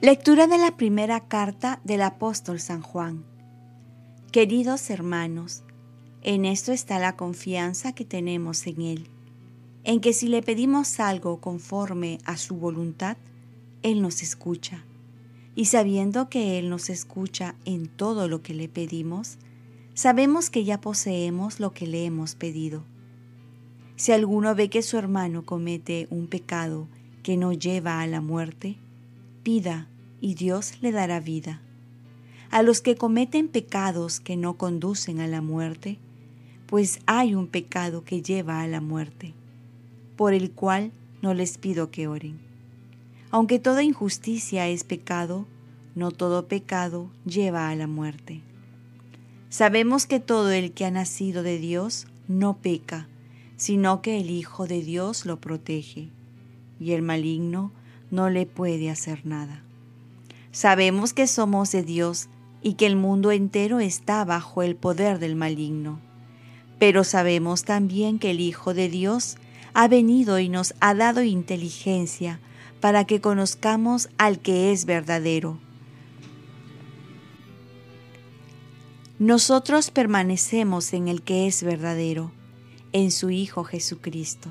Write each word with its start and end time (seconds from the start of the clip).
Lectura 0.00 0.46
de 0.46 0.58
la 0.58 0.76
primera 0.76 1.26
carta 1.26 1.80
del 1.82 2.02
apóstol 2.02 2.60
San 2.60 2.82
Juan. 2.82 3.24
Queridos 4.30 4.90
hermanos, 4.90 5.64
en 6.22 6.44
esto 6.44 6.70
está 6.70 7.00
la 7.00 7.16
confianza 7.16 7.92
que 7.92 8.04
tenemos 8.04 8.64
en 8.68 8.80
Él, 8.80 9.08
en 9.82 10.00
que 10.00 10.12
si 10.12 10.28
le 10.28 10.40
pedimos 10.40 11.00
algo 11.00 11.40
conforme 11.40 12.18
a 12.24 12.36
su 12.36 12.54
voluntad, 12.54 13.16
Él 13.82 14.00
nos 14.00 14.22
escucha. 14.22 14.84
Y 15.56 15.64
sabiendo 15.64 16.28
que 16.28 16.60
Él 16.60 16.68
nos 16.68 16.90
escucha 16.90 17.56
en 17.64 17.88
todo 17.88 18.28
lo 18.28 18.40
que 18.40 18.54
le 18.54 18.68
pedimos, 18.68 19.38
sabemos 19.94 20.48
que 20.48 20.62
ya 20.62 20.80
poseemos 20.80 21.58
lo 21.58 21.72
que 21.72 21.88
le 21.88 22.04
hemos 22.04 22.36
pedido. 22.36 22.84
Si 23.96 24.12
alguno 24.12 24.54
ve 24.54 24.70
que 24.70 24.82
su 24.82 24.96
hermano 24.96 25.44
comete 25.44 26.06
un 26.10 26.28
pecado 26.28 26.86
que 27.24 27.36
no 27.36 27.52
lleva 27.52 28.00
a 28.00 28.06
la 28.06 28.20
muerte, 28.20 28.78
pida 29.48 29.88
y 30.20 30.34
Dios 30.34 30.74
le 30.82 30.92
dará 30.92 31.20
vida. 31.20 31.62
A 32.50 32.62
los 32.62 32.82
que 32.82 32.96
cometen 32.96 33.48
pecados 33.48 34.20
que 34.20 34.36
no 34.36 34.58
conducen 34.58 35.20
a 35.20 35.26
la 35.26 35.40
muerte, 35.40 35.96
pues 36.66 36.98
hay 37.06 37.34
un 37.34 37.46
pecado 37.46 38.04
que 38.04 38.20
lleva 38.20 38.60
a 38.60 38.66
la 38.66 38.82
muerte, 38.82 39.32
por 40.16 40.34
el 40.34 40.50
cual 40.50 40.92
no 41.22 41.32
les 41.32 41.56
pido 41.56 41.90
que 41.90 42.08
oren. 42.08 42.38
Aunque 43.30 43.58
toda 43.58 43.82
injusticia 43.82 44.68
es 44.68 44.84
pecado, 44.84 45.46
no 45.94 46.10
todo 46.10 46.46
pecado 46.46 47.08
lleva 47.24 47.70
a 47.70 47.74
la 47.74 47.86
muerte. 47.86 48.42
Sabemos 49.48 50.04
que 50.04 50.20
todo 50.20 50.50
el 50.50 50.72
que 50.72 50.84
ha 50.84 50.90
nacido 50.90 51.42
de 51.42 51.58
Dios 51.58 52.06
no 52.28 52.58
peca, 52.58 53.08
sino 53.56 54.02
que 54.02 54.20
el 54.20 54.28
Hijo 54.28 54.66
de 54.66 54.82
Dios 54.82 55.24
lo 55.24 55.40
protege, 55.40 56.10
y 56.78 56.92
el 56.92 57.00
maligno 57.00 57.72
no 58.10 58.30
le 58.30 58.46
puede 58.46 58.90
hacer 58.90 59.26
nada. 59.26 59.62
Sabemos 60.50 61.12
que 61.12 61.26
somos 61.26 61.72
de 61.72 61.82
Dios 61.82 62.28
y 62.62 62.74
que 62.74 62.86
el 62.86 62.96
mundo 62.96 63.30
entero 63.30 63.80
está 63.80 64.24
bajo 64.24 64.62
el 64.62 64.76
poder 64.76 65.18
del 65.18 65.36
maligno. 65.36 66.00
Pero 66.78 67.04
sabemos 67.04 67.64
también 67.64 68.18
que 68.18 68.30
el 68.30 68.40
Hijo 68.40 68.74
de 68.74 68.88
Dios 68.88 69.36
ha 69.74 69.88
venido 69.88 70.38
y 70.38 70.48
nos 70.48 70.74
ha 70.80 70.94
dado 70.94 71.22
inteligencia 71.22 72.40
para 72.80 73.04
que 73.04 73.20
conozcamos 73.20 74.08
al 74.18 74.38
que 74.38 74.72
es 74.72 74.84
verdadero. 74.84 75.58
Nosotros 79.18 79.90
permanecemos 79.90 80.92
en 80.92 81.08
el 81.08 81.22
que 81.22 81.48
es 81.48 81.64
verdadero, 81.64 82.30
en 82.92 83.10
su 83.10 83.30
Hijo 83.30 83.64
Jesucristo. 83.64 84.50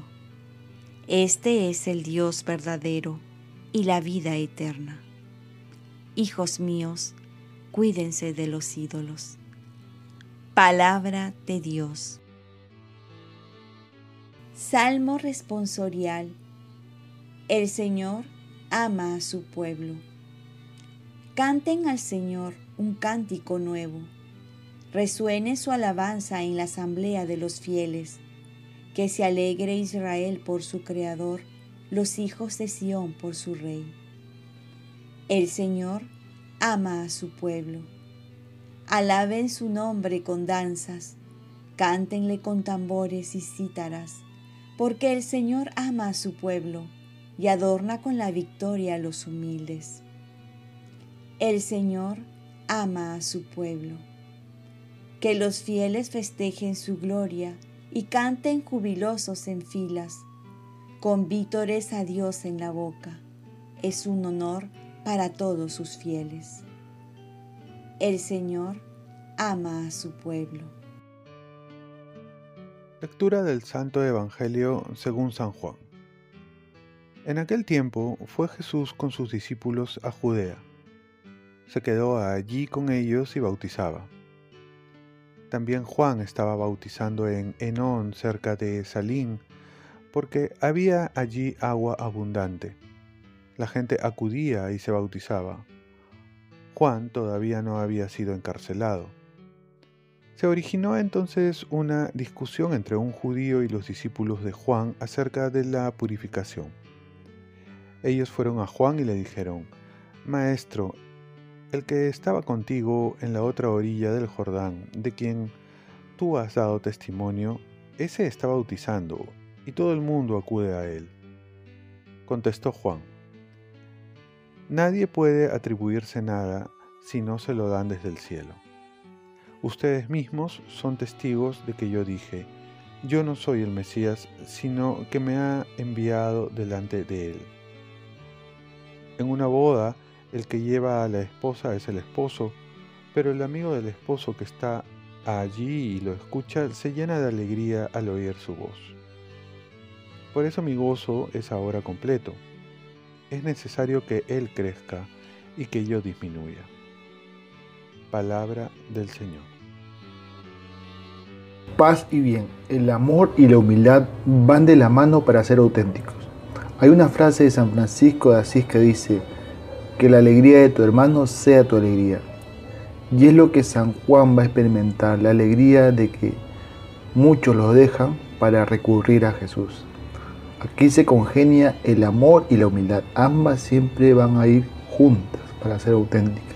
Este 1.07 1.69
es 1.69 1.87
el 1.87 2.03
Dios 2.03 2.43
verdadero 2.43 3.19
y 3.71 3.83
la 3.83 3.99
vida 3.99 4.35
eterna. 4.35 4.99
Hijos 6.15 6.59
míos, 6.59 7.13
cuídense 7.71 8.33
de 8.33 8.47
los 8.47 8.77
ídolos. 8.77 9.37
Palabra 10.53 11.33
de 11.45 11.61
Dios. 11.61 12.19
Salmo 14.55 15.19
responsorial. 15.19 16.29
El 17.47 17.69
Señor 17.69 18.25
ama 18.71 19.15
a 19.15 19.21
su 19.21 19.43
pueblo. 19.43 19.93
Canten 21.35 21.87
al 21.87 21.99
Señor 21.99 22.55
un 22.77 22.95
cántico 22.95 23.59
nuevo. 23.59 23.99
Resuene 24.91 25.55
su 25.57 25.69
alabanza 25.71 26.41
en 26.41 26.57
la 26.57 26.63
asamblea 26.63 27.27
de 27.27 27.37
los 27.37 27.59
fieles. 27.59 28.17
Que 28.95 29.09
se 29.09 29.23
alegre 29.23 29.75
Israel 29.77 30.41
por 30.43 30.63
su 30.63 30.81
Creador, 30.81 31.41
los 31.89 32.19
hijos 32.19 32.57
de 32.57 32.67
Sión 32.67 33.13
por 33.13 33.33
su 33.33 33.55
Rey. 33.55 33.93
El 35.29 35.47
Señor 35.47 36.01
ama 36.59 37.03
a 37.03 37.09
su 37.09 37.29
pueblo. 37.29 37.81
Alaben 38.87 39.49
su 39.49 39.69
nombre 39.69 40.21
con 40.23 40.45
danzas, 40.45 41.15
cántenle 41.77 42.39
con 42.39 42.63
tambores 42.63 43.35
y 43.35 43.41
cítaras, 43.41 44.15
porque 44.77 45.13
el 45.13 45.23
Señor 45.23 45.69
ama 45.75 46.09
a 46.09 46.13
su 46.13 46.33
pueblo 46.33 46.87
y 47.37 47.47
adorna 47.47 48.01
con 48.01 48.17
la 48.17 48.31
victoria 48.31 48.95
a 48.95 48.97
los 48.97 49.25
humildes. 49.27 50.01
El 51.39 51.61
Señor 51.61 52.17
ama 52.67 53.15
a 53.15 53.21
su 53.21 53.43
pueblo. 53.43 53.95
Que 55.21 55.35
los 55.35 55.61
fieles 55.61 56.09
festejen 56.09 56.75
su 56.75 56.97
gloria 56.97 57.57
y 57.91 58.03
canten 58.03 58.61
jubilosos 58.63 59.47
en 59.47 59.61
filas, 59.61 60.17
con 60.99 61.29
vítores 61.29 61.93
a 61.93 62.03
Dios 62.03 62.45
en 62.45 62.59
la 62.59 62.71
boca. 62.71 63.19
Es 63.83 64.07
un 64.07 64.25
honor 64.25 64.67
para 65.05 65.31
todos 65.31 65.73
sus 65.73 65.97
fieles. 65.97 66.63
El 67.99 68.19
Señor 68.19 68.81
ama 69.37 69.87
a 69.87 69.91
su 69.91 70.11
pueblo. 70.11 70.63
Lectura 72.99 73.43
del 73.43 73.61
Santo 73.63 74.03
Evangelio 74.03 74.83
según 74.95 75.31
San 75.31 75.51
Juan. 75.51 75.75
En 77.25 77.37
aquel 77.37 77.63
tiempo 77.63 78.17
fue 78.25 78.47
Jesús 78.47 78.93
con 78.93 79.11
sus 79.11 79.31
discípulos 79.31 79.99
a 80.01 80.11
Judea. 80.11 80.57
Se 81.67 81.81
quedó 81.81 82.17
allí 82.17 82.65
con 82.65 82.89
ellos 82.89 83.35
y 83.35 83.39
bautizaba. 83.39 84.07
También 85.49 85.83
Juan 85.83 86.21
estaba 86.21 86.55
bautizando 86.55 87.27
en 87.29 87.55
Enón 87.59 88.13
cerca 88.13 88.55
de 88.55 88.83
Salín, 88.83 89.39
porque 90.11 90.53
había 90.61 91.11
allí 91.15 91.55
agua 91.59 91.95
abundante 91.99 92.75
la 93.57 93.67
gente 93.67 93.97
acudía 94.01 94.71
y 94.71 94.79
se 94.79 94.91
bautizaba. 94.91 95.65
Juan 96.75 97.09
todavía 97.09 97.63
no 97.63 97.79
había 97.79 98.07
sido 98.07 98.33
encarcelado. 98.33 99.09
Se 100.35 100.45
originó 100.45 100.95
entonces 100.95 101.65
una 101.71 102.11
discusión 102.13 102.73
entre 102.73 102.95
un 102.95 103.11
judío 103.11 103.63
y 103.63 103.67
los 103.67 103.87
discípulos 103.87 104.43
de 104.43 104.51
Juan 104.51 104.95
acerca 104.99 105.49
de 105.49 105.65
la 105.65 105.91
purificación. 105.91 106.67
Ellos 108.03 108.29
fueron 108.29 108.59
a 108.59 108.67
Juan 108.67 108.99
y 108.99 109.03
le 109.03 109.15
dijeron, 109.15 109.67
Maestro, 110.23 110.93
el 111.71 111.83
que 111.83 112.07
estaba 112.09 112.43
contigo 112.43 113.17
en 113.21 113.33
la 113.33 113.41
otra 113.41 113.71
orilla 113.71 114.11
del 114.11 114.27
Jordán, 114.27 114.87
de 114.95 115.11
quien 115.13 115.51
tú 116.15 116.37
has 116.37 116.53
dado 116.53 116.79
testimonio, 116.79 117.59
ese 117.97 118.27
está 118.27 118.45
bautizando, 118.45 119.25
y 119.67 119.73
todo 119.73 119.93
el 119.93 120.01
mundo 120.01 120.37
acude 120.37 120.73
a 120.73 120.85
él. 120.85 121.07
Contestó 122.25 122.71
Juan, 122.71 123.01
Nadie 124.69 125.07
puede 125.07 125.51
atribuirse 125.51 126.21
nada 126.21 126.69
si 127.05 127.21
no 127.21 127.37
se 127.37 127.53
lo 127.53 127.69
dan 127.69 127.87
desde 127.87 128.09
el 128.09 128.17
cielo. 128.17 128.53
Ustedes 129.61 130.09
mismos 130.09 130.61
son 130.67 130.97
testigos 130.97 131.65
de 131.65 131.73
que 131.73 131.89
yo 131.89 132.03
dije, 132.03 132.45
yo 133.03 133.23
no 133.23 133.35
soy 133.35 133.61
el 133.61 133.71
Mesías, 133.71 134.27
sino 134.45 135.05
que 135.09 135.19
me 135.19 135.37
ha 135.37 135.65
enviado 135.77 136.47
delante 136.47 137.03
de 137.03 137.31
él. 137.31 137.41
En 139.19 139.29
una 139.29 139.47
boda, 139.47 139.95
el 140.31 140.47
que 140.47 140.61
lleva 140.61 141.03
a 141.03 141.07
la 141.09 141.21
esposa 141.21 141.75
es 141.75 141.87
el 141.87 141.97
esposo, 141.97 142.51
pero 143.13 143.31
el 143.31 143.41
amigo 143.41 143.73
del 143.73 143.87
esposo 143.87 144.35
que 144.35 144.43
está 144.43 144.83
allí 145.25 145.97
y 145.97 145.99
lo 146.01 146.13
escucha 146.13 146.69
se 146.73 146.93
llena 146.93 147.19
de 147.19 147.29
alegría 147.29 147.89
al 147.93 148.09
oír 148.09 148.35
su 148.35 148.55
voz. 148.55 148.96
Por 150.37 150.45
eso 150.45 150.61
mi 150.61 150.75
gozo 150.75 151.31
es 151.33 151.51
ahora 151.51 151.81
completo 151.81 152.31
es 153.31 153.43
necesario 153.43 154.05
que 154.05 154.23
Él 154.27 154.51
crezca 154.53 155.07
y 155.57 155.65
que 155.65 155.83
yo 155.83 155.99
disminuya. 155.99 156.61
Palabra 158.11 158.69
del 158.93 159.09
Señor. 159.09 159.41
Paz 161.75 162.05
y 162.11 162.19
bien, 162.19 162.45
el 162.69 162.87
amor 162.91 163.33
y 163.35 163.47
la 163.47 163.57
humildad 163.57 164.09
van 164.27 164.67
de 164.67 164.75
la 164.75 164.89
mano 164.89 165.25
para 165.25 165.43
ser 165.43 165.57
auténticos. 165.57 166.13
Hay 166.79 166.89
una 166.89 167.09
frase 167.09 167.45
de 167.45 167.49
San 167.49 167.71
Francisco 167.71 168.29
de 168.29 168.41
Asís 168.41 168.65
que 168.65 168.77
dice, 168.77 169.23
que 169.97 170.07
la 170.07 170.19
alegría 170.19 170.59
de 170.59 170.69
tu 170.69 170.83
hermano 170.83 171.25
sea 171.25 171.63
tu 171.63 171.77
alegría. 171.77 172.19
Y 173.11 173.25
es 173.25 173.33
lo 173.33 173.51
que 173.51 173.63
San 173.63 173.93
Juan 174.05 174.37
va 174.37 174.43
a 174.43 174.45
experimentar, 174.45 175.19
la 175.19 175.31
alegría 175.31 175.91
de 175.91 176.11
que 176.11 176.35
muchos 177.15 177.55
lo 177.55 177.73
dejan 177.73 178.19
para 178.37 178.65
recurrir 178.65 179.25
a 179.25 179.31
Jesús. 179.31 179.83
Aquí 180.59 180.89
se 180.89 181.05
congenia 181.05 181.75
el 181.83 182.03
amor 182.03 182.47
y 182.49 182.57
la 182.57 182.67
humildad. 182.67 183.03
Ambas 183.13 183.59
siempre 183.59 184.13
van 184.13 184.37
a 184.37 184.47
ir 184.47 184.65
juntas 184.89 185.41
para 185.61 185.79
ser 185.79 185.93
auténticas. 185.93 186.55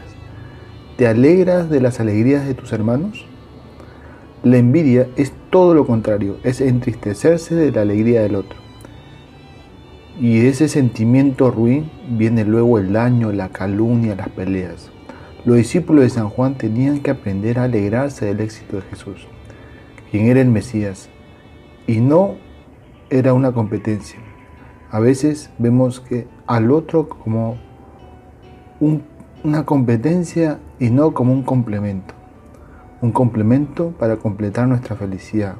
¿Te 0.98 1.08
alegras 1.08 1.70
de 1.70 1.82
las 1.82 2.00
alegrías 2.00 2.48
de 2.48 2.56
tus 2.56 2.74
hermanos? 2.74 3.26
La 4.44 4.58
envidia 4.58 5.08
es 5.18 5.34
todo 5.52 5.76
lo 5.76 5.86
contrario, 5.86 6.38
es 6.44 6.62
entristecerse 6.62 7.54
de 7.54 7.72
la 7.72 7.82
alegría 7.82 8.22
del 8.22 8.36
otro. 8.36 8.58
Y 10.20 10.40
de 10.40 10.50
ese 10.50 10.68
sentimiento 10.68 11.52
ruin 11.52 11.92
viene 12.10 12.44
luego 12.44 12.80
el 12.80 12.94
daño, 12.94 13.32
la 13.32 13.50
calumnia, 13.50 14.16
las 14.16 14.30
peleas. 14.30 14.90
Los 15.46 15.58
discípulos 15.58 16.04
de 16.04 16.10
San 16.10 16.30
Juan 16.30 16.56
tenían 16.56 17.02
que 17.02 17.12
aprender 17.12 17.60
a 17.60 17.64
alegrarse 17.64 18.26
del 18.26 18.40
éxito 18.40 18.78
de 18.78 18.84
Jesús, 18.84 19.28
quien 20.10 20.28
era 20.28 20.42
el 20.42 20.50
Mesías, 20.50 21.10
y 21.88 22.00
no 22.00 22.36
era 23.12 23.34
una 23.34 23.52
competencia. 23.52 24.20
A 24.90 25.00
veces 25.00 25.52
vemos 25.60 26.00
que 26.00 26.28
al 26.48 26.72
otro 26.72 27.10
como 27.10 27.58
una 29.44 29.66
competencia 29.66 30.60
y 30.80 30.90
no 30.90 31.14
como 31.14 31.34
un 31.34 31.44
complemento. 31.44 32.14
Un 33.02 33.12
complemento 33.12 33.94
para 34.00 34.16
completar 34.16 34.68
nuestra 34.68 34.96
felicidad. 34.96 35.56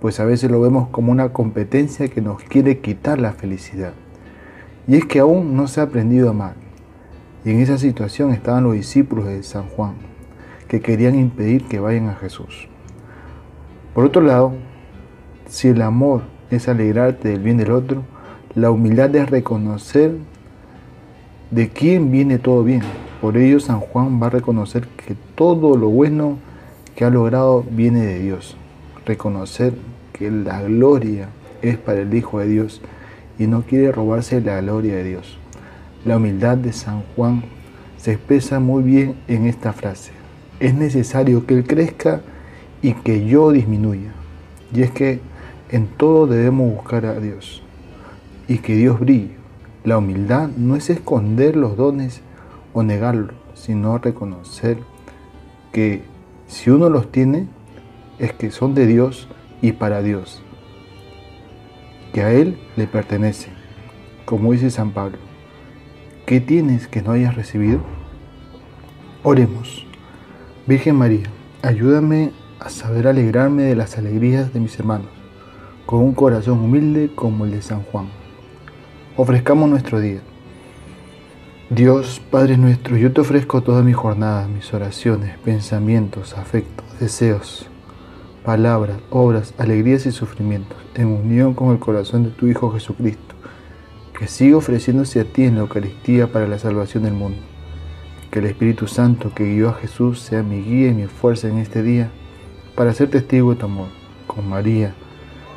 Pues 0.00 0.20
a 0.20 0.24
veces 0.24 0.50
lo 0.50 0.60
vemos 0.60 0.88
como 0.88 1.10
una 1.10 1.32
competencia 1.32 2.08
que 2.08 2.20
nos 2.20 2.42
quiere 2.42 2.80
quitar 2.80 3.18
la 3.18 3.32
felicidad. 3.32 3.94
Y 4.86 4.96
es 4.96 5.06
que 5.06 5.20
aún 5.20 5.56
no 5.56 5.68
se 5.68 5.80
ha 5.80 5.84
aprendido 5.84 6.28
a 6.28 6.32
amar. 6.32 6.54
Y 7.44 7.50
en 7.50 7.60
esa 7.60 7.78
situación 7.78 8.30
estaban 8.30 8.64
los 8.64 8.74
discípulos 8.74 9.26
de 9.26 9.42
San 9.42 9.68
Juan, 9.68 9.94
que 10.68 10.80
querían 10.80 11.14
impedir 11.14 11.66
que 11.66 11.80
vayan 11.80 12.08
a 12.08 12.14
Jesús. 12.14 12.68
Por 13.94 14.04
otro 14.04 14.22
lado, 14.22 14.52
si 15.46 15.68
el 15.68 15.82
amor 15.82 16.22
es 16.52 16.68
alegrarte 16.68 17.30
del 17.30 17.40
bien 17.40 17.56
del 17.56 17.72
otro, 17.72 18.02
la 18.54 18.70
humildad 18.70 19.14
es 19.16 19.30
reconocer 19.30 20.12
de 21.50 21.70
quién 21.70 22.10
viene 22.10 22.38
todo 22.38 22.62
bien. 22.62 22.82
Por 23.20 23.38
ello 23.38 23.58
San 23.60 23.80
Juan 23.80 24.20
va 24.22 24.26
a 24.26 24.30
reconocer 24.30 24.86
que 24.88 25.16
todo 25.34 25.76
lo 25.76 25.88
bueno 25.88 26.38
que 26.94 27.04
ha 27.04 27.10
logrado 27.10 27.64
viene 27.70 28.00
de 28.04 28.18
Dios. 28.18 28.56
Reconocer 29.06 29.72
que 30.12 30.30
la 30.30 30.62
gloria 30.62 31.28
es 31.62 31.78
para 31.78 32.00
el 32.00 32.12
Hijo 32.12 32.40
de 32.40 32.48
Dios 32.48 32.82
y 33.38 33.46
no 33.46 33.62
quiere 33.62 33.90
robarse 33.90 34.40
la 34.40 34.60
gloria 34.60 34.96
de 34.96 35.04
Dios. 35.04 35.38
La 36.04 36.18
humildad 36.18 36.58
de 36.58 36.72
San 36.72 37.02
Juan 37.16 37.44
se 37.96 38.12
expresa 38.12 38.60
muy 38.60 38.82
bien 38.82 39.14
en 39.28 39.46
esta 39.46 39.72
frase. 39.72 40.12
Es 40.60 40.74
necesario 40.74 41.46
que 41.46 41.54
Él 41.54 41.64
crezca 41.64 42.20
y 42.82 42.92
que 42.92 43.24
yo 43.24 43.52
disminuya. 43.52 44.12
Y 44.74 44.82
es 44.82 44.90
que 44.90 45.20
en 45.72 45.86
todo 45.86 46.26
debemos 46.26 46.70
buscar 46.70 47.06
a 47.06 47.18
Dios 47.18 47.62
y 48.46 48.58
que 48.58 48.76
Dios 48.76 49.00
brille. 49.00 49.36
La 49.84 49.98
humildad 49.98 50.48
no 50.56 50.76
es 50.76 50.90
esconder 50.90 51.56
los 51.56 51.76
dones 51.76 52.20
o 52.74 52.82
negarlos, 52.82 53.34
sino 53.54 53.96
reconocer 53.98 54.78
que 55.72 56.04
si 56.46 56.70
uno 56.70 56.90
los 56.90 57.10
tiene, 57.10 57.48
es 58.18 58.34
que 58.34 58.50
son 58.50 58.74
de 58.74 58.86
Dios 58.86 59.28
y 59.62 59.72
para 59.72 60.02
Dios, 60.02 60.42
que 62.12 62.22
a 62.22 62.32
Él 62.32 62.58
le 62.76 62.86
pertenece. 62.86 63.48
Como 64.26 64.52
dice 64.52 64.70
San 64.70 64.90
Pablo, 64.90 65.16
¿qué 66.26 66.40
tienes 66.40 66.86
que 66.86 67.00
no 67.00 67.12
hayas 67.12 67.34
recibido? 67.34 67.80
Oremos. 69.22 69.86
Virgen 70.66 70.96
María, 70.96 71.26
ayúdame 71.62 72.30
a 72.60 72.68
saber 72.68 73.08
alegrarme 73.08 73.62
de 73.62 73.74
las 73.74 73.96
alegrías 73.96 74.52
de 74.52 74.60
mis 74.60 74.78
hermanos, 74.78 75.21
con 75.86 76.00
un 76.00 76.14
corazón 76.14 76.60
humilde 76.60 77.10
como 77.14 77.44
el 77.44 77.52
de 77.52 77.62
San 77.62 77.82
Juan 77.82 78.22
ofrezcamos 79.16 79.68
nuestro 79.68 80.00
día. 80.00 80.20
Dios, 81.68 82.20
Padre 82.30 82.56
nuestro, 82.56 82.96
yo 82.96 83.12
te 83.12 83.20
ofrezco 83.20 83.62
toda 83.62 83.82
mi 83.82 83.92
jornada, 83.92 84.48
mis 84.48 84.72
oraciones, 84.72 85.38
pensamientos, 85.38 86.36
afectos, 86.36 86.86
deseos, 86.98 87.66
palabras, 88.44 88.96
obras, 89.10 89.54
alegrías 89.58 90.06
y 90.06 90.12
sufrimientos, 90.12 90.78
en 90.94 91.08
unión 91.08 91.54
con 91.54 91.70
el 91.70 91.78
corazón 91.78 92.24
de 92.24 92.30
tu 92.30 92.46
Hijo 92.46 92.70
Jesucristo, 92.72 93.34
que 94.18 94.28
siga 94.28 94.56
ofreciéndose 94.56 95.20
a 95.20 95.24
ti 95.24 95.44
en 95.44 95.56
la 95.56 95.60
Eucaristía 95.62 96.32
para 96.32 96.48
la 96.48 96.58
salvación 96.58 97.04
del 97.04 97.14
mundo. 97.14 97.38
Que 98.30 98.38
el 98.38 98.46
Espíritu 98.46 98.86
Santo 98.86 99.32
que 99.34 99.44
guió 99.44 99.68
a 99.68 99.74
Jesús 99.74 100.20
sea 100.20 100.42
mi 100.42 100.62
guía 100.62 100.88
y 100.88 100.94
mi 100.94 101.06
fuerza 101.06 101.48
en 101.48 101.58
este 101.58 101.82
día 101.82 102.10
para 102.74 102.94
ser 102.94 103.10
testigo 103.10 103.50
de 103.50 103.60
tu 103.60 103.66
amor. 103.66 103.88
Con 104.26 104.48
María, 104.48 104.94